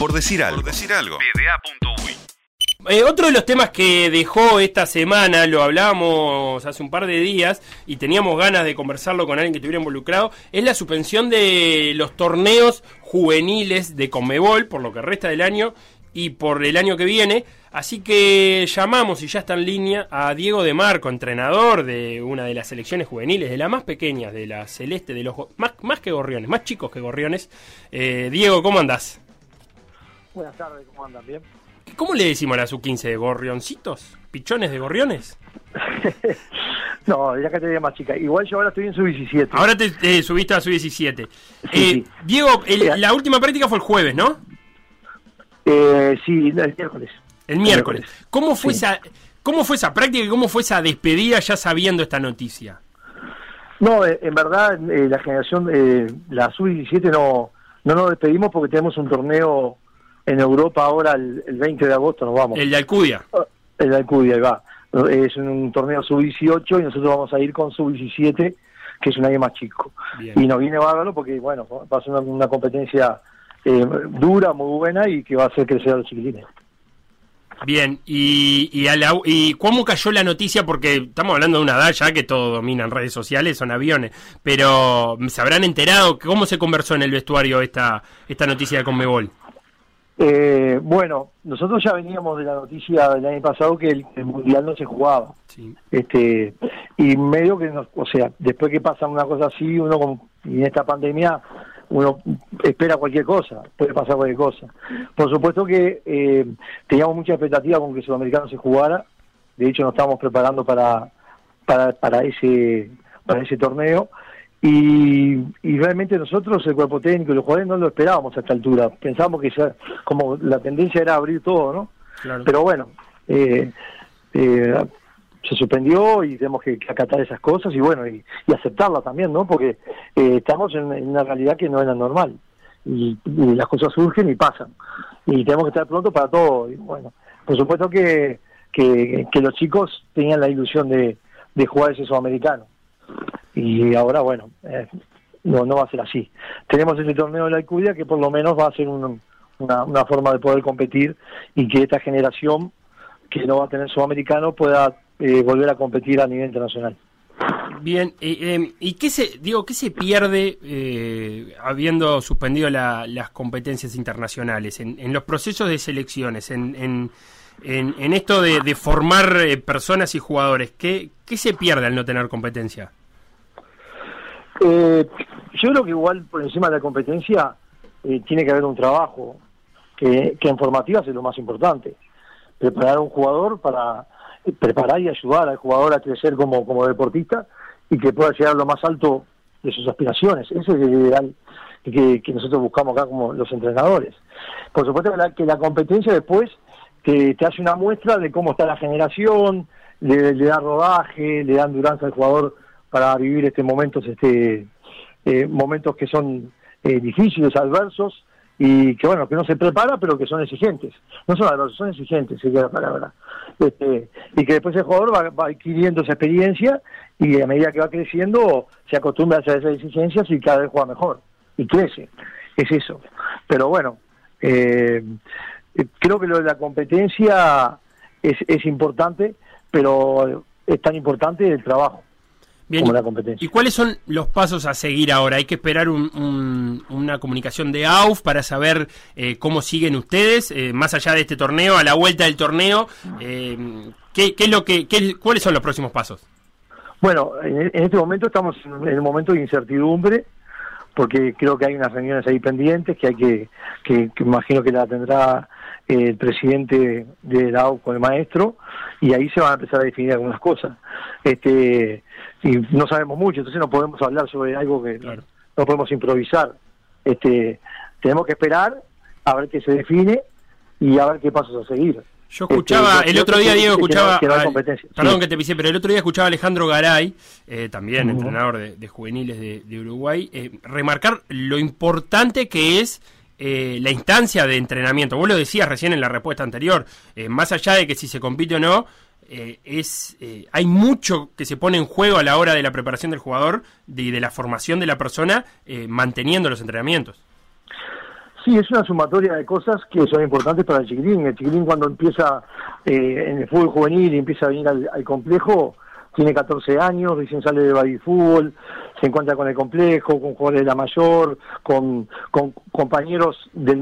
Por 0.00 0.14
decir 0.14 0.42
algo. 0.42 0.62
Por 0.62 0.72
decir 0.72 0.90
algo. 0.94 1.18
Eh, 2.88 3.02
otro 3.02 3.26
de 3.26 3.32
los 3.32 3.44
temas 3.44 3.68
que 3.68 4.08
dejó 4.08 4.58
esta 4.58 4.86
semana, 4.86 5.46
lo 5.46 5.62
hablábamos 5.62 6.64
hace 6.64 6.82
un 6.82 6.88
par 6.88 7.06
de 7.06 7.20
días 7.20 7.60
y 7.86 7.96
teníamos 7.96 8.38
ganas 8.38 8.64
de 8.64 8.74
conversarlo 8.74 9.26
con 9.26 9.38
alguien 9.38 9.52
que 9.52 9.58
estuviera 9.58 9.78
involucrado, 9.78 10.30
es 10.52 10.64
la 10.64 10.72
suspensión 10.72 11.28
de 11.28 11.92
los 11.96 12.16
torneos 12.16 12.82
juveniles 13.02 13.94
de 13.94 14.08
Conmebol 14.08 14.68
por 14.68 14.80
lo 14.80 14.90
que 14.90 15.02
resta 15.02 15.28
del 15.28 15.42
año 15.42 15.74
y 16.14 16.30
por 16.30 16.64
el 16.64 16.78
año 16.78 16.96
que 16.96 17.04
viene. 17.04 17.44
Así 17.70 18.00
que 18.00 18.66
llamamos 18.74 19.22
y 19.22 19.26
ya 19.26 19.40
está 19.40 19.52
en 19.52 19.66
línea 19.66 20.08
a 20.10 20.34
Diego 20.34 20.62
de 20.62 20.72
Marco, 20.72 21.10
entrenador 21.10 21.84
de 21.84 22.22
una 22.22 22.46
de 22.46 22.54
las 22.54 22.68
selecciones 22.68 23.06
juveniles, 23.06 23.50
de 23.50 23.58
la 23.58 23.68
más 23.68 23.82
pequeña, 23.82 24.32
de 24.32 24.46
la 24.46 24.66
celeste, 24.66 25.12
de 25.12 25.24
los 25.24 25.34
más, 25.58 25.72
más 25.82 26.00
que 26.00 26.10
gorriones, 26.10 26.48
más 26.48 26.64
chicos 26.64 26.90
que 26.90 27.00
gorriones. 27.00 27.50
Eh, 27.92 28.30
Diego, 28.32 28.62
¿cómo 28.62 28.78
andás? 28.78 29.20
Buenas 30.34 30.56
tardes, 30.56 30.86
¿cómo 30.88 31.04
andan? 31.04 31.26
¿Bien? 31.26 31.42
¿Cómo 31.96 32.14
le 32.14 32.24
decimos 32.24 32.56
a 32.56 32.60
la 32.60 32.66
sub-15 32.66 33.02
de 33.02 33.16
gorrioncitos? 33.16 34.16
¿Pichones 34.30 34.70
de 34.70 34.78
gorriones? 34.78 35.38
no, 37.06 37.38
ya 37.38 37.50
que 37.50 37.60
te 37.60 37.80
más 37.80 37.94
chica. 37.94 38.16
Igual 38.16 38.46
yo 38.46 38.58
ahora 38.58 38.68
estoy 38.68 38.86
en 38.86 38.94
sub-17. 38.94 39.48
Ahora 39.52 39.76
te 39.76 39.92
eh, 40.02 40.22
subiste 40.22 40.54
a 40.54 40.60
sub-17. 40.60 41.28
Eh, 41.72 42.04
Diego, 42.24 42.62
la 42.96 43.12
última 43.12 43.40
práctica 43.40 43.68
fue 43.68 43.78
el 43.78 43.82
jueves, 43.82 44.14
¿no? 44.14 44.38
Eh, 45.64 46.18
sí, 46.24 46.48
el 46.48 46.74
miércoles. 46.76 47.10
El 47.46 47.58
miércoles. 47.58 48.06
¿Cómo 48.30 48.54
fue 48.54 48.72
esa 48.72 49.00
cómo 49.42 49.64
fue 49.64 49.76
esa 49.76 49.92
práctica 49.92 50.24
y 50.24 50.28
cómo 50.28 50.48
fue 50.48 50.62
esa 50.62 50.82
despedida 50.82 51.40
ya 51.40 51.56
sabiendo 51.56 52.02
esta 52.02 52.20
noticia? 52.20 52.80
No, 53.80 54.04
eh, 54.04 54.18
en 54.22 54.34
verdad 54.34 54.78
eh, 54.90 55.08
la 55.08 55.18
generación, 55.18 55.68
eh, 55.72 56.06
la 56.28 56.50
sub-17 56.50 57.10
no, 57.10 57.50
no 57.84 57.94
nos 57.94 58.10
despedimos 58.10 58.50
porque 58.50 58.70
tenemos 58.70 58.96
un 58.98 59.08
torneo 59.08 59.78
en 60.26 60.40
Europa 60.40 60.84
ahora 60.84 61.12
el, 61.12 61.42
20 61.46 61.86
de 61.86 61.94
agosto 61.94 62.24
nos 62.24 62.34
vamos. 62.34 62.58
El 62.58 62.70
de 62.70 62.76
Alcudia. 62.76 63.22
El 63.78 63.90
de 63.90 63.96
Alcudia, 63.96 64.34
ahí 64.34 64.40
va. 64.40 64.62
Es 65.08 65.36
un 65.36 65.70
torneo 65.72 66.02
sub-18 66.02 66.80
y 66.80 66.82
nosotros 66.82 67.08
vamos 67.08 67.32
a 67.32 67.38
ir 67.38 67.52
con 67.52 67.70
sub-17, 67.70 68.54
que 69.00 69.10
es 69.10 69.16
un 69.16 69.24
año 69.24 69.38
más 69.38 69.52
chico. 69.54 69.92
Y 70.36 70.46
nos 70.46 70.58
viene 70.58 70.78
bárbaro 70.78 71.14
porque, 71.14 71.38
bueno, 71.38 71.66
va 71.92 71.98
a 71.98 72.02
ser 72.02 72.12
una, 72.12 72.48
competencia 72.48 73.20
dura, 73.64 74.52
muy 74.52 74.78
buena 74.78 75.08
y 75.08 75.22
que 75.22 75.36
va 75.36 75.44
a 75.44 75.48
hacer 75.48 75.66
crecer 75.66 75.92
a 75.92 75.96
los 75.98 76.06
chiquilines. 76.06 76.44
Bien, 77.66 78.00
y, 78.06 78.70
y, 78.72 78.88
y 79.26 79.54
cómo 79.54 79.84
cayó 79.84 80.10
la 80.12 80.24
noticia, 80.24 80.64
porque 80.64 80.96
estamos 80.96 81.34
hablando 81.34 81.58
de 81.58 81.64
una 81.64 81.74
edad 81.74 81.92
ya 81.92 82.10
que 82.10 82.22
todo 82.22 82.54
domina 82.54 82.84
en 82.84 82.90
redes 82.90 83.12
sociales, 83.12 83.58
son 83.58 83.70
aviones, 83.70 84.12
pero 84.42 85.18
se 85.28 85.40
habrán 85.42 85.64
enterado, 85.64 86.18
¿cómo 86.18 86.46
se 86.46 86.58
conversó 86.58 86.94
en 86.94 87.02
el 87.02 87.10
vestuario 87.10 87.60
esta, 87.60 88.02
esta 88.28 88.46
noticia 88.46 88.78
de 88.78 88.84
Conmebol? 88.84 89.30
Eh, 90.22 90.78
bueno, 90.82 91.30
nosotros 91.44 91.82
ya 91.82 91.94
veníamos 91.94 92.36
de 92.36 92.44
la 92.44 92.54
noticia 92.56 93.08
del 93.08 93.24
año 93.24 93.40
pasado 93.40 93.78
que 93.78 93.88
el, 93.88 94.04
mundial 94.26 94.66
no 94.66 94.76
se 94.76 94.84
jugaba. 94.84 95.32
Este, 95.90 96.52
y 96.98 97.16
medio 97.16 97.56
que, 97.56 97.70
o 97.70 98.04
sea, 98.04 98.30
después 98.38 98.70
que 98.70 98.82
pasa 98.82 99.06
una 99.06 99.24
cosa 99.24 99.46
así, 99.46 99.78
uno 99.78 99.98
con, 99.98 100.20
y 100.44 100.58
en 100.58 100.66
esta 100.66 100.84
pandemia 100.84 101.40
uno 101.88 102.18
espera 102.62 102.98
cualquier 102.98 103.24
cosa, 103.24 103.62
puede 103.78 103.94
pasar 103.94 104.16
cualquier 104.16 104.36
cosa. 104.36 104.66
Por 105.14 105.30
supuesto 105.30 105.64
que 105.64 106.02
eh, 106.04 106.46
teníamos 106.86 107.16
mucha 107.16 107.32
expectativa 107.32 107.78
con 107.78 107.94
que 107.94 108.00
el 108.00 108.04
Sudamericano 108.04 108.46
se 108.46 108.58
jugara, 108.58 109.06
de 109.56 109.70
hecho 109.70 109.84
nos 109.84 109.94
estábamos 109.94 110.20
preparando 110.20 110.66
para, 110.66 111.10
para, 111.64 111.92
para, 111.92 112.24
ese, 112.24 112.90
para 113.24 113.40
ese 113.40 113.56
torneo, 113.56 114.10
y, 114.62 115.36
y 115.62 115.78
realmente 115.78 116.18
nosotros, 116.18 116.66
el 116.66 116.74
cuerpo 116.74 117.00
técnico 117.00 117.32
y 117.32 117.34
los 117.34 117.44
jugadores 117.44 117.68
no 117.68 117.76
lo 117.78 117.88
esperábamos 117.88 118.36
a 118.36 118.40
esta 118.40 118.52
altura, 118.52 118.90
pensábamos 118.90 119.40
que 119.40 119.50
ya, 119.56 119.74
como 120.04 120.36
la 120.36 120.58
tendencia 120.58 121.00
era 121.00 121.14
abrir 121.14 121.40
todo, 121.42 121.72
¿no? 121.72 121.88
Pero 122.44 122.62
bueno, 122.62 122.88
eh, 123.26 123.70
eh, 124.34 124.84
se 125.48 125.54
suspendió 125.54 126.22
y 126.24 126.36
tenemos 126.36 126.62
que, 126.62 126.78
acatar 126.86 127.20
esas 127.22 127.40
cosas 127.40 127.72
y 127.72 127.80
bueno, 127.80 128.06
y, 128.06 128.22
y 128.46 128.52
aceptarlas 128.52 129.02
también, 129.02 129.32
¿no? 129.32 129.46
Porque 129.46 129.78
eh, 130.14 130.36
estamos 130.36 130.74
en, 130.74 130.84
una 130.84 131.24
realidad 131.24 131.56
que 131.56 131.70
no 131.70 131.80
era 131.80 131.94
normal 131.94 132.36
y, 132.84 133.16
las 133.24 133.66
cosas 133.66 133.92
surgen 133.94 134.28
y 134.28 134.34
pasan 134.34 134.74
y 135.24 135.44
tenemos 135.44 135.64
que 135.64 135.70
estar 135.70 135.86
pronto 135.86 136.12
para 136.12 136.28
todo. 136.28 136.70
Y 136.70 136.76
bueno, 136.76 137.14
por 137.46 137.56
supuesto 137.56 137.88
que, 137.88 138.40
que, 138.72 139.26
los 139.40 139.54
chicos 139.54 140.04
tenían 140.12 140.40
la 140.40 140.48
ilusión 140.48 140.90
de, 140.90 141.16
de 141.54 141.66
jugar 141.66 141.92
ese 141.92 142.04
sudamericano 142.04 142.66
y 143.54 143.94
ahora, 143.94 144.20
bueno, 144.20 144.50
eh, 144.62 144.86
no, 145.44 145.64
no 145.64 145.76
va 145.76 145.84
a 145.84 145.90
ser 145.90 146.00
así. 146.00 146.30
Tenemos 146.68 146.98
ese 146.98 147.14
torneo 147.14 147.44
de 147.46 147.50
la 147.50 147.56
Alcudia 147.58 147.94
que 147.94 148.06
por 148.06 148.18
lo 148.18 148.30
menos 148.30 148.58
va 148.58 148.66
a 148.66 148.72
ser 148.72 148.88
una, 148.88 149.18
una 149.58 150.04
forma 150.04 150.32
de 150.32 150.38
poder 150.38 150.62
competir 150.62 151.16
y 151.54 151.68
que 151.68 151.82
esta 151.82 152.00
generación 152.00 152.72
que 153.30 153.46
no 153.46 153.58
va 153.58 153.66
a 153.66 153.68
tener 153.68 153.88
sudamericano 153.88 154.52
pueda 154.52 154.96
eh, 155.18 155.42
volver 155.42 155.70
a 155.70 155.76
competir 155.76 156.20
a 156.20 156.26
nivel 156.26 156.46
internacional. 156.46 156.96
Bien, 157.80 158.12
eh, 158.20 158.72
¿y 158.80 158.94
qué 158.94 159.08
se, 159.08 159.38
digo, 159.40 159.64
qué 159.64 159.72
se 159.72 159.90
pierde 159.90 160.58
eh, 160.62 161.54
habiendo 161.62 162.20
suspendido 162.20 162.68
las 162.68 163.30
competencias 163.30 163.94
internacionales 163.96 164.80
en, 164.80 165.12
los 165.12 165.22
procesos 165.22 165.68
de 165.68 165.78
selecciones, 165.78 166.50
en, 166.50 167.10
en, 167.62 168.12
esto 168.12 168.42
de, 168.42 168.74
formar 168.74 169.36
personas 169.64 170.14
y 170.14 170.18
jugadores? 170.18 170.72
¿qué, 170.76 171.08
¿Qué 171.24 171.38
se 171.38 171.54
pierde 171.54 171.86
al 171.86 171.94
no 171.94 172.04
tener 172.04 172.28
competencia? 172.28 172.92
Yo 174.60 175.70
creo 175.70 175.84
que 175.84 175.90
igual 175.90 176.24
por 176.24 176.42
encima 176.42 176.68
de 176.68 176.76
la 176.76 176.80
competencia 176.80 177.54
tiene 178.02 178.44
que 178.44 178.50
haber 178.50 178.64
un 178.64 178.76
trabajo 178.76 179.36
que, 179.96 180.36
que 180.40 180.48
en 180.48 180.58
formativas 180.58 181.06
es 181.06 181.14
lo 181.14 181.22
más 181.22 181.36
importante. 181.38 181.94
Preparar 182.58 182.98
a 182.98 183.00
un 183.00 183.10
jugador 183.10 183.60
para 183.60 184.06
preparar 184.58 185.00
y 185.00 185.08
ayudar 185.08 185.48
al 185.48 185.56
jugador 185.56 185.94
a 185.94 186.00
crecer 186.00 186.34
como, 186.34 186.64
como 186.64 186.86
deportista 186.86 187.46
y 187.90 187.98
que 187.98 188.12
pueda 188.12 188.32
llegar 188.32 188.54
a 188.54 188.58
lo 188.58 188.66
más 188.66 188.82
alto 188.84 189.24
de 189.62 189.72
sus 189.72 189.86
aspiraciones. 189.88 190.50
Ese 190.50 190.60
es 190.60 190.68
el 190.68 190.94
ideal 190.94 191.34
que, 191.84 192.22
que 192.22 192.32
nosotros 192.32 192.60
buscamos 192.60 192.96
acá 192.96 193.06
como 193.06 193.32
los 193.32 193.50
entrenadores. 193.52 194.14
Por 194.72 194.86
supuesto 194.86 195.10
que 195.10 195.16
la, 195.16 195.34
que 195.34 195.44
la 195.44 195.58
competencia 195.58 196.12
después 196.12 196.50
te, 197.04 197.36
hace 197.40 197.60
una 197.60 197.74
muestra 197.74 198.18
de 198.18 198.30
cómo 198.30 198.52
está 198.52 198.66
la 198.66 198.76
generación, 198.76 199.66
le, 200.00 200.34
da 200.34 200.58
rodaje, 200.58 201.44
le 201.44 201.54
da 201.54 201.64
endurance 201.64 202.04
al 202.04 202.12
jugador 202.12 202.56
para 202.90 203.16
vivir 203.16 203.44
este 203.46 203.62
momentos, 203.62 204.04
este 204.06 204.66
eh, 205.24 205.46
momentos 205.46 205.96
que 205.96 206.06
son 206.06 206.52
eh, 206.82 207.00
difíciles, 207.00 207.54
adversos, 207.56 208.24
y 208.62 208.94
que 208.96 209.06
bueno, 209.06 209.26
que 209.26 209.34
no 209.34 209.44
se 209.44 209.56
prepara, 209.56 209.96
pero 209.96 210.18
que 210.18 210.26
son 210.26 210.42
exigentes. 210.42 210.92
No 211.26 211.34
son 211.34 211.46
adversos, 211.46 211.76
son 211.78 211.88
exigentes, 211.88 212.40
si 212.42 212.50
la 212.50 212.68
palabra. 212.68 213.12
Este, 213.58 214.10
y 214.36 214.44
que 214.44 214.52
después 214.52 214.76
el 214.76 214.82
jugador 214.82 215.14
va, 215.14 215.46
adquiriendo 215.46 216.02
esa 216.02 216.12
experiencia 216.12 216.82
y 217.18 217.40
a 217.40 217.46
medida 217.46 217.72
que 217.72 217.80
va 217.80 217.88
creciendo 217.88 218.66
se 218.90 218.98
acostumbra 218.98 219.38
a 219.38 219.40
hacer 219.40 219.58
esas 219.58 219.74
exigencias 219.76 220.30
y 220.30 220.40
cada 220.40 220.58
vez 220.58 220.70
juega 220.70 220.88
mejor 220.88 221.22
y 221.56 221.66
crece. 221.66 222.10
Es 222.54 222.70
eso. 222.70 223.00
Pero 223.46 223.68
bueno, 223.68 223.96
eh, 224.42 225.02
creo 225.98 226.20
que 226.20 226.26
lo 226.26 226.36
de 226.36 226.44
la 226.44 226.58
competencia 226.58 227.78
es, 228.22 228.36
es 228.46 228.66
importante, 228.66 229.36
pero 229.70 230.44
es 230.66 230.82
tan 230.82 230.96
importante 230.96 231.48
el 231.50 231.64
trabajo. 231.64 232.02
Bien, 232.70 232.84
como 232.84 232.92
la 232.92 233.02
competencia. 233.02 233.44
¿Y 233.44 233.48
cuáles 233.48 233.74
son 233.74 233.98
los 234.06 234.28
pasos 234.28 234.64
a 234.64 234.74
seguir 234.74 235.10
ahora? 235.10 235.38
¿Hay 235.38 235.44
que 235.44 235.56
esperar 235.56 235.88
una 235.88 237.18
comunicación 237.18 237.72
de 237.72 237.84
AUF 237.84 238.22
para 238.22 238.44
saber 238.44 238.86
eh, 239.16 239.38
cómo 239.40 239.60
siguen 239.60 239.96
ustedes, 239.96 240.52
eh, 240.52 240.72
más 240.72 240.94
allá 240.94 241.14
de 241.14 241.22
este 241.22 241.36
torneo, 241.36 241.76
a 241.76 241.82
la 241.82 241.94
vuelta 241.94 242.24
del 242.24 242.36
torneo? 242.36 242.86
Eh, 243.18 243.58
¿qué, 244.14 244.36
es 244.38 244.48
lo 244.48 244.64
que, 244.64 244.86
¿Cuáles 245.18 245.42
son 245.42 245.52
los 245.52 245.62
próximos 245.64 245.90
pasos? 245.90 246.24
Bueno, 247.00 247.32
en, 247.42 247.72
este 247.74 247.96
momento 247.96 248.26
estamos 248.26 248.56
en 248.64 248.86
el 248.86 249.02
momento 249.02 249.32
de 249.32 249.40
incertidumbre, 249.40 250.26
porque 250.94 251.34
creo 251.34 251.58
que 251.58 251.66
hay 251.66 251.74
unas 251.74 251.90
reuniones 251.90 252.24
ahí 252.28 252.38
pendientes 252.38 252.96
que 252.96 253.08
hay 253.08 253.14
que, 253.16 253.48
que, 253.82 254.10
que 254.14 254.22
imagino 254.22 254.62
que 254.62 254.70
la 254.70 254.86
tendrá 254.86 255.48
el 255.88 256.16
presidente 256.16 257.04
de 257.22 257.50
la 257.50 257.62
AUF 257.62 257.82
con 257.82 257.94
el 257.96 258.00
maestro, 258.00 258.58
y 259.00 259.12
ahí 259.12 259.28
se 259.30 259.40
van 259.40 259.50
a 259.50 259.54
empezar 259.54 259.80
a 259.80 259.84
definir 259.84 260.12
algunas 260.12 260.38
cosas. 260.38 260.78
Este, 261.24 262.04
y 262.42 262.58
no 262.70 262.86
sabemos 262.86 263.18
mucho, 263.18 263.40
entonces 263.40 263.60
no 263.60 263.68
podemos 263.68 264.00
hablar 264.02 264.28
sobre 264.30 264.56
algo 264.56 264.82
que 264.82 264.98
no 264.98 265.66
podemos 265.66 265.90
improvisar. 265.92 266.52
Este, 267.04 267.60
tenemos 268.00 268.26
que 268.26 268.32
esperar 268.32 268.82
a 269.24 269.34
ver 269.34 269.48
qué 269.48 269.60
se 269.60 269.72
define 269.72 270.20
y 270.78 270.98
a 270.98 271.06
ver 271.06 271.20
qué 271.20 271.30
pasos 271.30 271.64
a 271.64 271.68
seguir. 271.68 272.02
Yo 272.30 272.46
escuchaba, 272.48 273.00
este, 273.00 273.10
el 273.10 273.18
otro 273.18 273.38
día 273.38 273.54
Diego 273.54 273.74
escuchaba, 273.74 274.20
perdón 274.20 275.18
que 275.18 275.26
te 275.26 275.36
pisé, 275.36 275.56
pero 275.56 275.68
el 275.68 275.76
otro 275.76 275.88
día 275.88 275.98
escuchaba 275.98 276.26
a 276.26 276.28
Alejandro 276.28 276.68
Garay, 276.68 277.12
eh, 277.48 277.68
también 277.68 278.08
entrenador 278.08 278.76
de, 278.76 278.88
juveniles 278.88 279.40
de, 279.40 279.80
Uruguay, 279.80 280.30
eh, 280.32 280.58
remarcar 280.62 281.22
lo 281.28 281.58
importante 281.58 282.48
que 282.48 282.80
es 282.80 283.02
eh, 283.38 283.78
la 283.82 283.90
instancia 283.90 284.46
de 284.46 284.56
entrenamiento. 284.56 285.16
Vos 285.16 285.28
lo 285.28 285.36
decías 285.36 285.68
recién 285.68 285.92
en 285.92 286.00
la 286.00 286.08
respuesta 286.08 286.44
anterior, 286.44 286.86
más 287.28 287.50
allá 287.50 287.74
de 287.74 287.88
que 287.88 287.96
si 287.96 288.06
se 288.06 288.20
compite 288.20 288.54
o 288.54 288.60
no, 288.60 288.86
eh, 289.30 289.60
es 289.64 290.16
eh, 290.20 290.46
hay 290.50 290.66
mucho 290.66 291.30
que 291.36 291.44
se 291.44 291.56
pone 291.56 291.78
en 291.78 291.86
juego 291.86 292.18
a 292.18 292.24
la 292.24 292.36
hora 292.36 292.54
de 292.54 292.62
la 292.62 292.72
preparación 292.72 293.10
del 293.10 293.20
jugador 293.20 293.62
y 293.86 294.10
de, 294.10 294.20
la 294.20 294.30
formación 294.30 294.80
de 294.80 294.86
la 294.86 294.98
persona 294.98 295.44
eh, 295.66 295.86
manteniendo 295.88 296.50
los 296.50 296.60
entrenamientos. 296.60 297.22
Sí, 298.44 298.56
es 298.56 298.70
una 298.70 298.82
sumatoria 298.84 299.34
de 299.34 299.44
cosas 299.44 299.82
que 299.90 300.00
son 300.06 300.22
importantes 300.22 300.64
para 300.64 300.80
el 300.80 300.88
chiquilín. 300.88 301.26
El 301.26 301.36
chiquilín 301.36 301.64
cuando 301.64 301.86
empieza 301.86 302.42
eh, 302.84 303.24
en 303.28 303.38
el 303.38 303.48
fútbol 303.48 303.68
juvenil 303.68 304.14
y 304.14 304.18
empieza 304.18 304.46
a 304.46 304.48
venir 304.48 304.66
al, 304.66 305.04
complejo, 305.04 305.76
tiene 306.14 306.34
14 306.34 306.78
años, 306.78 307.16
recién 307.16 307.42
sale 307.42 307.62
de 307.62 307.72
baby 307.72 307.98
fútbol, 307.98 308.52
se 309.00 309.06
encuentra 309.06 309.36
con 309.36 309.48
el 309.48 309.54
complejo, 309.54 310.20
con 310.20 310.34
jugadores 310.34 310.62
de 310.62 310.66
la 310.66 310.74
mayor, 310.74 311.38
con, 311.62 312.08
compañeros 312.72 313.36
de, 313.52 313.76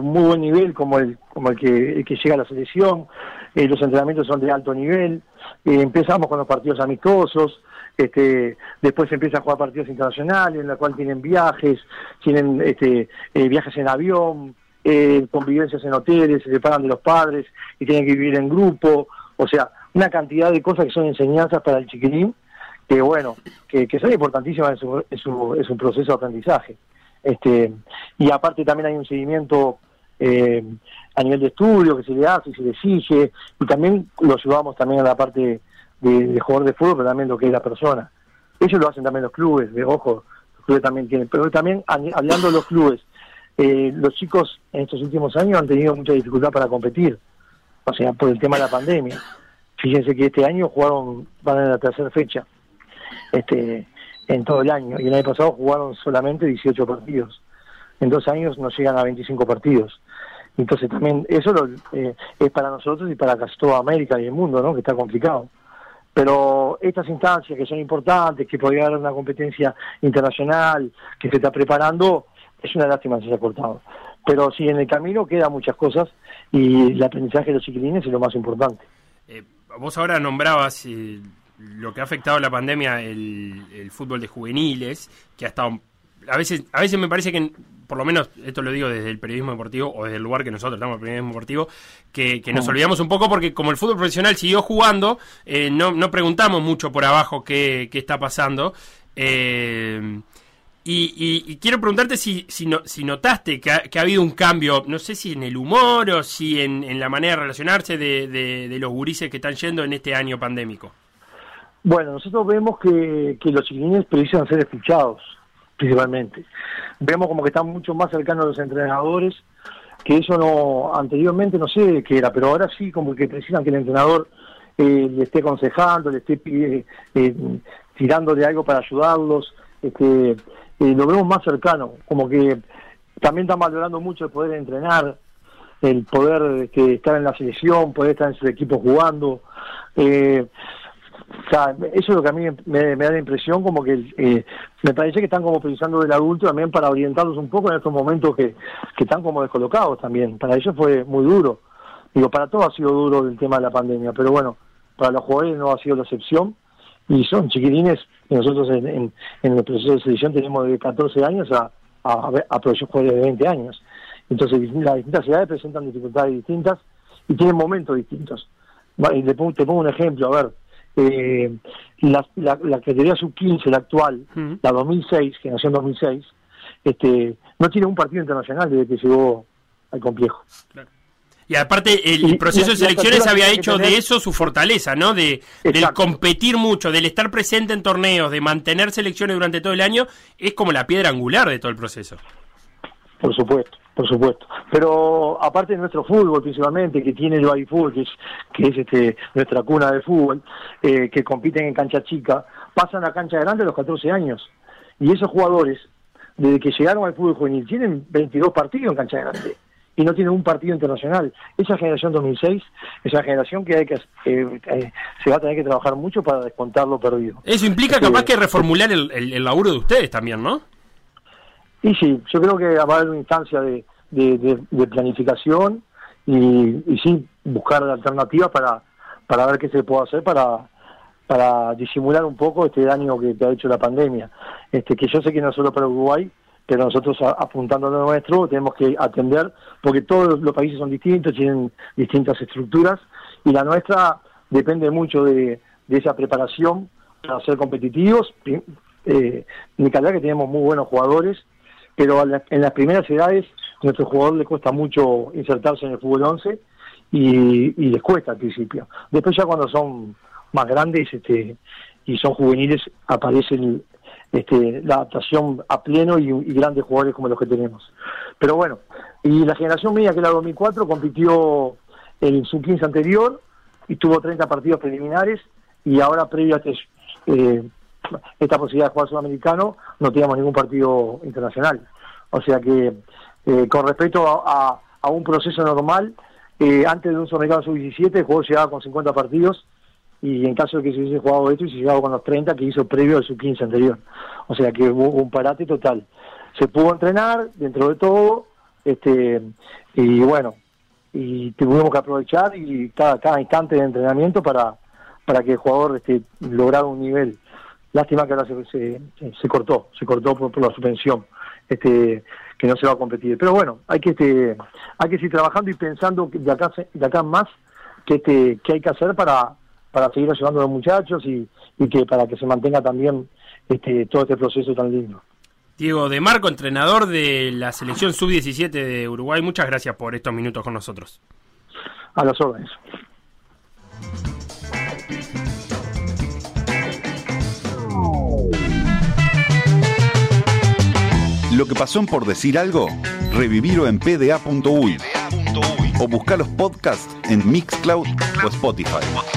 muy 0.00 0.24
buen 0.24 0.40
nivel 0.40 0.74
como 0.74 0.98
el, 0.98 1.18
como 1.32 1.50
el, 1.50 1.56
que, 1.56 2.04
llega 2.04 2.34
a 2.34 2.38
la 2.38 2.48
selección, 2.48 3.06
eh, 3.54 3.68
los 3.68 3.80
entrenamientos 3.82 4.26
son 4.26 4.40
de 4.40 4.50
alto 4.50 4.74
nivel, 4.74 5.22
eh, 5.64 5.80
empezamos 5.80 6.26
con 6.26 6.38
los 6.38 6.46
partidos 6.46 6.80
amistosos, 6.80 7.60
este, 7.96 8.56
después 8.82 9.12
empieza 9.12 9.38
a 9.38 9.42
jugar 9.42 9.58
partidos 9.58 9.88
internacionales 9.88 10.60
en 10.60 10.66
la 10.66 10.76
cual 10.76 10.96
tienen 10.96 11.22
viajes, 11.22 11.78
tienen 12.22 12.60
este, 12.62 13.08
eh, 13.34 13.48
viajes 13.48 13.76
en 13.76 13.88
avión, 13.88 14.54
convivencias 15.30 15.82
en 15.82 15.94
hoteles, 15.94 16.42
se 16.42 16.50
separan 16.50 16.82
de 16.82 16.88
los 16.88 17.00
padres 17.00 17.46
y 17.78 17.86
tienen 17.86 18.04
que 18.04 18.12
vivir 18.12 18.36
en 18.36 18.50
grupo, 18.50 19.08
o 19.36 19.48
sea, 19.48 19.70
una 19.94 20.10
cantidad 20.10 20.52
de 20.52 20.60
cosas 20.60 20.86
que 20.86 20.90
son 20.90 21.06
enseñanzas 21.06 21.62
para 21.62 21.78
el 21.78 21.86
chiquilín, 21.86 22.34
que 22.88 23.00
bueno, 23.00 23.36
que, 23.68 23.88
son 23.98 24.12
importantísimas 24.12 24.72
en 24.72 24.76
su, 24.76 25.04
en 25.08 25.18
su, 25.18 25.54
es 25.54 25.70
un 25.70 25.78
proceso 25.78 26.12
de 26.12 26.14
aprendizaje. 26.14 26.76
Este, 27.22 27.72
y 28.18 28.30
aparte 28.30 28.64
también 28.64 28.86
hay 28.86 28.94
un 28.94 29.06
seguimiento 29.06 29.78
eh, 30.18 30.62
a 31.14 31.22
nivel 31.22 31.40
de 31.40 31.46
estudio 31.46 31.96
que 31.96 32.02
se 32.02 32.12
le 32.12 32.26
hace, 32.26 32.52
se 32.52 32.62
le 32.62 32.70
exige, 32.70 33.32
y 33.60 33.66
también 33.66 34.10
lo 34.20 34.34
ayudamos 34.34 34.76
también 34.76 35.00
a 35.00 35.04
la 35.04 35.16
parte 35.16 35.60
de, 36.00 36.40
jugador 36.40 36.66
de 36.66 36.74
fútbol, 36.74 36.96
pero 36.98 37.08
también 37.08 37.28
lo 37.28 37.38
que 37.38 37.46
es 37.46 37.52
la 37.52 37.62
persona. 37.62 38.10
Ellos 38.60 38.80
lo 38.80 38.88
hacen 38.88 39.04
también 39.04 39.22
los 39.22 39.32
clubes, 39.32 39.72
de 39.72 39.84
ojo, 39.84 40.24
los 40.56 40.66
clubes 40.66 40.82
también 40.82 41.08
tienen, 41.08 41.28
pero 41.28 41.50
también 41.50 41.82
hablando 41.86 42.48
de 42.48 42.52
los 42.52 42.66
clubes, 42.66 43.00
eh, 43.56 43.92
los 43.94 44.14
chicos 44.14 44.60
en 44.72 44.82
estos 44.82 45.00
últimos 45.00 45.36
años 45.36 45.60
han 45.60 45.68
tenido 45.68 45.94
mucha 45.94 46.12
dificultad 46.12 46.50
para 46.50 46.66
competir, 46.66 47.18
o 47.84 47.92
sea, 47.92 48.12
por 48.12 48.28
el 48.28 48.38
tema 48.38 48.56
de 48.56 48.62
la 48.64 48.70
pandemia. 48.70 49.18
Fíjense 49.78 50.14
que 50.14 50.26
este 50.26 50.44
año 50.44 50.68
jugaron, 50.68 51.26
van 51.42 51.58
en 51.58 51.70
la 51.70 51.78
tercera 51.78 52.10
fecha, 52.10 52.46
este, 53.32 53.86
en 54.28 54.44
todo 54.44 54.62
el 54.62 54.70
año, 54.70 54.98
y 54.98 55.08
el 55.08 55.14
año 55.14 55.24
pasado 55.24 55.52
jugaron 55.52 55.94
solamente 55.94 56.46
18 56.46 56.86
partidos. 56.86 57.40
En 58.00 58.10
dos 58.10 58.26
años 58.28 58.58
no 58.58 58.68
llegan 58.70 58.98
a 58.98 59.04
25 59.04 59.46
partidos. 59.46 60.00
Entonces 60.56 60.88
también 60.88 61.26
eso 61.28 61.52
eh, 61.92 62.14
es 62.38 62.50
para 62.50 62.70
nosotros 62.70 63.10
y 63.10 63.14
para 63.14 63.36
casi 63.36 63.56
toda 63.58 63.78
América 63.78 64.20
y 64.20 64.26
el 64.26 64.32
mundo, 64.32 64.62
¿no? 64.62 64.72
Que 64.72 64.80
está 64.80 64.94
complicado. 64.94 65.48
Pero 66.12 66.78
estas 66.80 67.08
instancias 67.08 67.58
que 67.58 67.66
son 67.66 67.78
importantes, 67.78 68.46
que 68.46 68.58
podría 68.58 68.86
haber 68.86 68.98
una 68.98 69.10
competencia 69.10 69.74
internacional, 70.00 70.92
que 71.18 71.28
se 71.28 71.36
está 71.36 71.50
preparando, 71.50 72.26
es 72.62 72.74
una 72.76 72.86
lástima 72.86 73.16
que 73.16 73.24
se 73.24 73.28
haya 73.30 73.38
cortado. 73.38 73.80
Pero 74.24 74.50
sí, 74.52 74.68
en 74.68 74.78
el 74.78 74.86
camino 74.86 75.26
quedan 75.26 75.50
muchas 75.50 75.74
cosas 75.74 76.08
y 76.52 76.92
el 76.92 77.02
aprendizaje 77.02 77.46
de 77.46 77.54
los 77.54 77.64
ciclines 77.64 78.06
es 78.06 78.12
lo 78.12 78.20
más 78.20 78.34
importante. 78.36 78.84
Eh, 79.26 79.42
vos 79.78 79.96
ahora 79.98 80.18
nombrabas 80.20 80.86
eh, 80.86 81.20
lo 81.58 81.94
que 81.94 82.00
ha 82.00 82.04
afectado 82.04 82.38
la 82.38 82.50
pandemia 82.50 83.00
el, 83.00 83.66
el 83.72 83.90
fútbol 83.90 84.20
de 84.20 84.28
juveniles, 84.28 85.10
que 85.36 85.44
ha 85.44 85.48
estado 85.48 85.80
a 86.28 86.36
veces, 86.36 86.64
a 86.72 86.80
veces 86.80 86.98
me 86.98 87.08
parece 87.08 87.32
que, 87.32 87.52
por 87.86 87.98
lo 87.98 88.04
menos, 88.04 88.30
esto 88.44 88.62
lo 88.62 88.72
digo 88.72 88.88
desde 88.88 89.10
el 89.10 89.18
periodismo 89.18 89.52
deportivo 89.52 89.92
o 89.94 90.04
desde 90.04 90.16
el 90.16 90.22
lugar 90.22 90.44
que 90.44 90.50
nosotros 90.50 90.76
estamos, 90.76 90.96
el 90.96 91.00
periodismo 91.00 91.28
deportivo, 91.28 91.68
que, 92.12 92.42
nos 92.52 92.66
mm. 92.66 92.70
olvidamos 92.70 93.00
un 93.00 93.08
poco 93.08 93.28
porque 93.28 93.52
como 93.52 93.70
el 93.70 93.76
fútbol 93.76 93.96
profesional 93.96 94.36
siguió 94.36 94.62
jugando, 94.62 95.18
eh, 95.44 95.70
no, 95.70 95.92
no 95.92 96.10
preguntamos 96.10 96.62
mucho 96.62 96.92
por 96.92 97.04
abajo 97.04 97.44
qué, 97.44 97.88
qué 97.90 97.98
está 97.98 98.18
pasando. 98.18 98.74
Eh, 99.16 100.20
y, 100.86 101.56
quiero 101.56 101.80
preguntarte 101.80 102.16
si, 102.16 102.44
si, 102.48 102.68
si 102.84 103.04
notaste 103.04 103.58
que 103.60 103.70
ha, 103.70 104.00
habido 104.00 104.20
un 104.22 104.32
cambio, 104.32 104.84
no 104.86 104.98
sé 104.98 105.14
si 105.14 105.32
en 105.32 105.42
el 105.42 105.56
humor 105.56 106.10
o 106.10 106.22
si 106.22 106.60
en, 106.60 107.00
la 107.00 107.08
manera 107.08 107.36
de 107.36 107.42
relacionarse 107.42 107.96
de, 107.96 108.28
de, 108.28 108.78
los 108.78 108.90
gurises 108.90 109.30
que 109.30 109.38
están 109.38 109.54
yendo 109.54 109.82
en 109.82 109.94
este 109.94 110.14
año 110.14 110.38
pandémico. 110.38 110.92
Bueno, 111.82 112.12
nosotros 112.12 112.46
vemos 112.46 112.78
que, 112.78 113.38
que 113.40 113.50
los 113.50 113.64
chiquilines 113.64 114.04
precisan 114.06 114.46
ser 114.46 114.60
escuchados 114.60 115.20
principalmente. 115.76 116.44
Vemos 117.00 117.28
como 117.28 117.42
que 117.42 117.48
están 117.48 117.66
mucho 117.66 117.94
más 117.94 118.10
cercanos 118.10 118.44
a 118.44 118.48
los 118.48 118.58
entrenadores, 118.58 119.34
que 120.04 120.18
eso 120.18 120.36
no 120.38 120.94
anteriormente 120.94 121.58
no 121.58 121.66
sé 121.66 122.02
qué 122.02 122.18
era, 122.18 122.32
pero 122.32 122.48
ahora 122.48 122.68
sí 122.76 122.92
como 122.92 123.14
que 123.14 123.28
precisan 123.28 123.64
que 123.64 123.70
el 123.70 123.76
entrenador 123.76 124.28
eh, 124.76 125.08
le 125.10 125.24
esté 125.24 125.38
aconsejando, 125.38 126.10
le 126.10 126.18
esté 126.18 126.40
eh, 126.44 126.84
eh, 127.14 127.34
tirándole 127.96 128.44
algo 128.44 128.64
para 128.64 128.80
ayudarlos, 128.80 129.54
este, 129.82 130.36
eh, 130.80 130.94
lo 130.94 131.06
vemos 131.06 131.26
más 131.26 131.42
cercano, 131.44 131.92
como 132.06 132.28
que 132.28 132.60
también 133.20 133.46
están 133.46 133.58
valorando 133.58 134.00
mucho 134.00 134.26
el 134.26 134.30
poder 134.30 134.58
entrenar, 134.58 135.16
el 135.80 136.04
poder 136.04 136.64
este, 136.64 136.94
estar 136.94 137.16
en 137.16 137.24
la 137.24 137.36
selección, 137.36 137.92
poder 137.92 138.12
estar 138.12 138.28
en 138.28 138.34
su 138.34 138.46
equipo 138.46 138.78
jugando. 138.78 139.40
Eh, 139.96 140.46
o 141.46 141.50
sea, 141.50 141.74
eso 141.92 142.12
es 142.12 142.16
lo 142.16 142.22
que 142.22 142.28
a 142.28 142.32
mí 142.32 142.46
me, 142.66 142.96
da 142.96 143.12
la 143.12 143.18
impresión, 143.18 143.62
como 143.62 143.82
que 143.82 144.12
eh, 144.16 144.44
me 144.82 144.94
parece 144.94 145.18
que 145.18 145.24
están 145.24 145.42
como 145.42 145.60
pensando 145.60 146.00
del 146.00 146.12
adulto 146.12 146.46
también 146.46 146.70
para 146.70 146.90
orientarlos 146.90 147.36
un 147.36 147.48
poco 147.48 147.70
en 147.70 147.76
estos 147.76 147.92
momentos 147.92 148.36
que, 148.36 148.54
que 148.96 149.04
están 149.04 149.22
como 149.22 149.42
descolocados 149.42 149.98
también. 149.98 150.38
Para 150.38 150.56
ellos 150.56 150.74
fue 150.76 151.04
muy 151.04 151.24
duro. 151.24 151.60
Digo, 152.14 152.30
para 152.30 152.46
todos 152.46 152.66
ha 152.66 152.76
sido 152.76 152.90
duro 152.90 153.26
el 153.26 153.36
tema 153.36 153.56
de 153.56 153.62
la 153.62 153.70
pandemia, 153.70 154.12
pero 154.12 154.30
bueno, 154.30 154.56
para 154.96 155.12
los 155.12 155.22
jugadores 155.22 155.58
no 155.58 155.72
ha 155.72 155.78
sido 155.78 155.96
la 155.96 156.02
excepción. 156.02 156.54
Y 157.08 157.24
son 157.24 157.48
chiquilines, 157.48 158.00
y 158.30 158.34
nosotros 158.34 158.70
en, 158.70 158.86
en, 158.86 159.12
el 159.42 159.64
proceso 159.64 159.94
de 159.94 160.00
selección 160.00 160.32
tenemos 160.32 160.66
de 160.66 160.78
14 160.78 161.24
años 161.24 161.50
a, 161.52 161.70
a, 162.02 162.30
a 162.48 162.60
jugadores 162.60 163.14
de 163.14 163.20
20 163.20 163.48
años. 163.48 163.82
Entonces 164.30 164.60
las 164.72 164.96
distintas 164.96 165.28
edades 165.28 165.48
presentan 165.48 165.86
dificultades 165.86 166.34
distintas 166.34 166.78
y 167.28 167.34
tienen 167.34 167.56
momentos 167.56 167.96
distintos. 167.96 168.48
Y 169.12 169.22
te 169.22 169.34
pongo 169.34 169.80
un 169.80 169.88
ejemplo, 169.88 170.32
a 170.32 170.42
ver, 170.42 170.54
eh, 170.96 171.56
la, 172.00 172.26
la, 172.36 172.58
la 172.62 172.78
categoría 172.78 173.16
sub-15, 173.16 173.66
la 173.66 173.78
actual, 173.78 174.26
la 174.62 174.72
2006, 174.72 175.36
que 175.42 175.50
nació 175.50 175.68
en 175.68 175.74
2006, 175.74 176.24
este, 176.84 177.36
no 177.58 177.68
tiene 177.68 177.86
un 177.86 177.94
partido 177.94 178.22
internacional 178.22 178.70
desde 178.70 178.86
que 178.86 178.96
llegó 178.96 179.44
al 179.90 180.00
complejo. 180.00 180.44
Y 181.48 181.56
aparte, 181.56 182.14
el, 182.14 182.38
proceso 182.38 182.70
de 182.70 182.76
selecciones 182.76 183.26
había 183.26 183.50
hecho 183.50 183.76
de 183.76 183.96
eso 183.96 184.18
su 184.20 184.32
fortaleza, 184.32 184.94
¿no? 184.94 185.14
De, 185.14 185.42
del 185.62 185.92
competir 185.92 186.56
mucho, 186.56 186.90
del 186.90 187.06
estar 187.06 187.30
presente 187.30 187.72
en 187.72 187.82
torneos, 187.82 188.30
de 188.30 188.40
mantener 188.40 188.90
selecciones 188.90 189.36
durante 189.36 189.60
todo 189.60 189.72
el 189.72 189.80
año, 189.80 190.06
es 190.38 190.54
como 190.54 190.72
la 190.72 190.86
piedra 190.86 191.10
angular 191.10 191.48
de 191.48 191.58
todo 191.58 191.70
el 191.70 191.76
proceso. 191.76 192.16
Por 193.20 193.34
supuesto 193.34 193.78
por 193.94 194.08
supuesto. 194.08 194.46
Pero 194.70 195.42
aparte 195.42 195.74
de 195.74 195.78
nuestro 195.78 196.04
fútbol 196.04 196.42
principalmente, 196.42 197.02
que 197.02 197.12
tiene 197.12 197.36
el 197.36 197.46
baby 197.46 197.64
fútbol, 197.64 197.94
que 197.94 198.02
es, 198.02 198.08
que 198.52 198.62
es 198.64 198.78
este, 198.78 199.16
nuestra 199.34 199.62
cuna 199.62 199.90
de 199.92 200.02
fútbol, 200.02 200.42
eh, 200.82 201.08
que 201.10 201.22
compiten 201.22 201.66
en 201.66 201.74
cancha 201.74 202.02
chica, 202.02 202.44
pasan 202.74 203.04
a 203.06 203.12
cancha 203.12 203.38
grande 203.38 203.62
a 203.62 203.66
los 203.66 203.74
14 203.74 204.10
años. 204.10 204.42
Y 204.98 205.12
esos 205.12 205.30
jugadores, 205.30 205.78
desde 206.36 206.60
que 206.60 206.72
llegaron 206.72 207.04
al 207.04 207.14
fútbol 207.14 207.34
juvenil, 207.34 207.66
tienen 207.66 208.04
22 208.10 208.52
partidos 208.52 208.90
en 208.90 208.96
cancha 208.96 209.20
grande 209.20 209.56
y 209.96 210.04
no 210.04 210.14
tienen 210.14 210.32
un 210.32 210.42
partido 210.42 210.74
internacional. 210.74 211.32
Esa 211.56 211.78
generación 211.78 212.12
2006 212.12 212.62
es 213.04 213.12
una 213.12 213.22
generación 213.22 213.64
que 213.64 213.76
hay 213.76 213.86
que 213.86 213.94
eh, 213.94 214.60
eh, 214.66 214.92
se 215.22 215.30
va 215.30 215.36
a 215.36 215.40
tener 215.40 215.56
que 215.56 215.64
trabajar 215.64 215.94
mucho 215.96 216.22
para 216.22 216.40
descontar 216.40 216.86
lo 216.88 216.98
perdido. 216.98 217.40
Eso 217.44 217.66
implica 217.66 218.00
capaz 218.00 218.24
que 218.24 218.36
reformular 218.36 218.90
el, 218.90 219.10
el 219.12 219.44
laburo 219.44 219.70
de 219.70 219.78
ustedes 219.78 220.10
también, 220.10 220.42
¿no? 220.42 220.62
Y 221.84 221.94
sí, 221.96 222.18
yo 222.32 222.40
creo 222.40 222.56
que 222.56 222.76
va 222.76 222.94
a 222.94 222.96
haber 222.96 223.10
una 223.10 223.18
instancia 223.18 223.60
de, 223.60 223.84
de, 224.10 224.86
planificación 224.86 225.82
y, 226.24 226.34
y, 226.34 226.98
sí 227.02 227.28
buscar 227.44 227.82
alternativas 227.82 228.48
para, 228.48 228.82
para 229.26 229.44
ver 229.44 229.58
qué 229.58 229.68
se 229.68 229.84
puede 229.84 230.04
hacer 230.04 230.22
para, 230.22 230.66
para 231.26 231.74
disimular 231.74 232.24
un 232.24 232.36
poco 232.36 232.64
este 232.64 232.82
daño 232.86 233.18
que, 233.18 233.36
ha 233.44 233.50
hecho 233.50 233.68
la 233.68 233.76
pandemia. 233.76 234.30
Este, 234.72 234.96
que 234.96 235.06
yo 235.12 235.20
sé 235.20 235.30
que 235.30 235.42
no 235.42 235.52
solo 235.52 235.74
para 235.74 235.86
Uruguay, 235.86 236.30
pero 236.66 236.84
nosotros 236.84 237.18
apuntando 237.20 237.88
a 237.88 237.90
lo 237.90 238.06
nuestro 238.06 238.48
tenemos 238.48 238.74
que 238.74 238.94
atender, 238.98 239.52
porque 239.82 240.02
todos 240.02 240.40
los 240.40 240.54
países 240.54 240.78
son 240.78 240.90
distintos, 240.90 241.34
tienen 241.34 241.70
distintas 241.96 242.40
estructuras, 242.40 243.00
y 243.44 243.52
la 243.52 243.64
nuestra 243.64 244.18
depende 244.50 244.90
mucho 244.90 245.24
de, 245.24 245.60
de 245.86 245.98
esa 245.98 246.14
preparación 246.16 246.88
para 247.22 247.40
ser 247.40 247.56
competitivos. 247.56 248.32
Eh, 249.06 249.44
ni 249.76 249.90
que 249.90 250.20
tenemos 250.20 250.48
muy 250.48 250.62
buenos 250.62 250.88
jugadores, 250.88 251.38
pero 251.94 252.22
en 252.22 252.60
las 252.60 252.72
primeras 252.72 253.08
edades 253.10 253.44
a 253.80 253.84
nuestro 253.84 254.06
jugador 254.06 254.36
le 254.36 254.44
cuesta 254.44 254.72
mucho 254.72 255.30
insertarse 255.34 255.84
en 255.86 255.92
el 255.92 255.98
fútbol 255.98 256.22
11 256.22 256.58
y, 257.12 257.70
les 257.90 258.02
cuesta 258.02 258.32
al 258.32 258.38
principio. 258.38 258.88
Después 259.10 259.36
ya 259.36 259.44
cuando 259.44 259.68
son 259.68 260.16
más 260.52 260.66
grandes 260.66 261.12
este, 261.12 261.56
y 262.06 262.16
son 262.16 262.34
juveniles 262.34 262.80
aparece 263.06 263.56
este, 264.32 264.82
la 264.82 264.96
adaptación 264.96 265.64
a 265.68 265.82
pleno 265.82 266.18
y, 266.18 266.54
grandes 266.54 266.84
jugadores 266.84 267.14
como 267.14 267.28
los 267.28 267.38
que 267.38 267.46
tenemos. 267.46 267.92
Pero 268.38 268.56
bueno, 268.56 268.78
y 269.22 269.44
la 269.44 269.54
generación 269.54 269.94
mía 269.94 270.12
que 270.12 270.18
es 270.18 270.22
la 270.22 270.30
2004 270.30 270.86
compitió 270.86 271.76
en 272.20 272.44
su 272.44 272.60
15 272.60 272.84
anterior 272.84 273.40
y 273.88 273.96
tuvo 273.96 274.20
30 274.20 274.46
partidos 274.48 274.80
preliminares 274.80 275.40
y 275.84 276.00
ahora 276.00 276.28
previo 276.28 276.56
a 276.56 276.58
este, 276.58 276.74
eh, 277.26 277.62
esta 278.38 278.58
posibilidad 278.58 278.86
de 278.88 278.92
jugar 278.92 279.08
sudamericano 279.08 279.76
no 280.00 280.12
teníamos 280.12 280.36
ningún 280.36 280.52
partido 280.52 281.20
internacional. 281.24 281.86
O 282.30 282.40
sea 282.40 282.60
que 282.60 282.92
eh, 283.46 283.68
con 283.68 283.86
respecto 283.86 284.42
a, 284.46 284.80
un 285.10 285.22
proceso 285.22 285.62
normal, 285.62 286.14
eh, 286.58 286.84
antes 286.86 287.12
de 287.12 287.18
un 287.18 287.26
Sudamericano 287.26 287.62
sub-17 287.62 288.16
el 288.16 288.24
jugador 288.24 288.48
llegaba 288.48 288.70
con 288.70 288.80
50 288.80 289.12
partidos 289.12 289.66
y 290.24 290.46
en 290.46 290.54
caso 290.54 290.78
de 290.78 290.84
que 290.84 290.92
se 290.92 291.00
hubiese 291.00 291.18
jugado 291.18 291.50
esto, 291.50 291.66
y 291.66 291.70
se 291.70 291.76
llegaba 291.76 292.00
con 292.00 292.12
los 292.12 292.24
30 292.24 292.54
que 292.54 292.64
hizo 292.64 292.88
previo 292.88 293.18
al 293.18 293.24
sub-15 293.24 293.60
anterior. 293.60 293.98
O 294.46 294.54
sea 294.54 294.72
que 294.72 294.84
hubo 294.84 295.10
un 295.10 295.30
parate 295.30 295.66
total. 295.66 296.06
Se 296.58 296.66
pudo 296.66 296.92
entrenar 296.92 297.50
dentro 297.56 297.90
de 297.90 297.96
todo, 297.96 298.46
este 298.86 299.42
y 299.92 300.20
bueno, 300.20 300.54
y 301.12 301.50
tuvimos 301.52 301.90
que 301.90 301.98
aprovechar 301.98 302.56
y 302.56 302.88
cada, 302.90 303.18
cada 303.20 303.38
instante 303.38 303.76
de 303.76 303.82
entrenamiento 303.82 304.42
para, 304.42 304.76
para 305.26 305.42
que 305.42 305.52
el 305.52 305.58
jugador 305.58 305.98
este, 305.98 306.22
lograra 306.40 306.84
un 306.84 307.02
nivel. 307.02 307.36
Lástima 307.92 308.26
que 308.26 308.32
ahora 308.32 308.46
se, 308.46 309.00
se, 309.42 309.48
cortó, 309.48 309.88
se 309.98 310.06
cortó 310.06 310.34
por, 310.34 310.58
la 310.58 310.68
suspensión, 310.68 311.26
este, 311.68 312.24
que 312.56 312.66
no 312.66 312.76
se 312.76 312.86
va 312.86 312.94
a 312.94 312.96
competir. 312.96 313.36
Pero 313.36 313.52
bueno, 313.52 313.80
hay 313.88 314.00
que 314.00 314.10
este, 314.10 314.56
hay 314.96 315.10
que 315.10 315.16
seguir 315.16 315.32
trabajando 315.32 315.70
y 315.70 315.74
pensando 315.74 316.30
de 316.32 316.50
acá 316.50 316.72
de 316.94 317.04
acá 317.04 317.22
más 317.22 317.44
que 318.06 318.14
este, 318.14 318.58
qué 318.64 318.72
hay 318.72 318.80
que 318.80 318.88
hacer 318.88 319.14
para, 319.14 319.56
para 319.94 320.10
seguir 320.12 320.28
ayudando 320.28 320.58
a 320.58 320.62
los 320.64 320.72
muchachos 320.72 321.24
y, 321.24 321.48
y 321.78 321.88
que 321.88 322.04
para 322.04 322.26
que 322.26 322.36
se 322.36 322.44
mantenga 322.44 322.82
también 322.82 323.28
este, 323.68 324.06
todo 324.06 324.22
este 324.22 324.36
proceso 324.36 324.74
tan 324.74 324.90
lindo. 324.90 325.22
Diego 325.78 326.08
de 326.08 326.20
Marco, 326.20 326.48
entrenador 326.48 327.06
de 327.06 327.52
la 327.52 327.72
selección 327.72 328.12
sub-17 328.12 328.70
de 328.70 329.08
Uruguay, 329.08 329.40
muchas 329.40 329.66
gracias 329.66 329.94
por 329.96 330.14
estos 330.14 330.32
minutos 330.34 330.64
con 330.64 330.74
nosotros. 330.74 331.20
A 332.14 332.24
las 332.24 332.40
órdenes. 332.40 332.70
Lo 341.56 341.66
que 341.66 341.74
pasó 341.74 342.04
Por 342.04 342.24
Decir 342.24 342.58
Algo, 342.58 342.88
revivirlo 343.32 343.86
en 343.86 344.00
pda.uy 344.00 344.96
o 346.00 346.08
buscar 346.08 346.38
los 346.38 346.48
podcasts 346.48 347.16
en 347.30 347.48
Mixcloud 347.48 348.06
o 348.44 348.48
Spotify. 348.48 349.33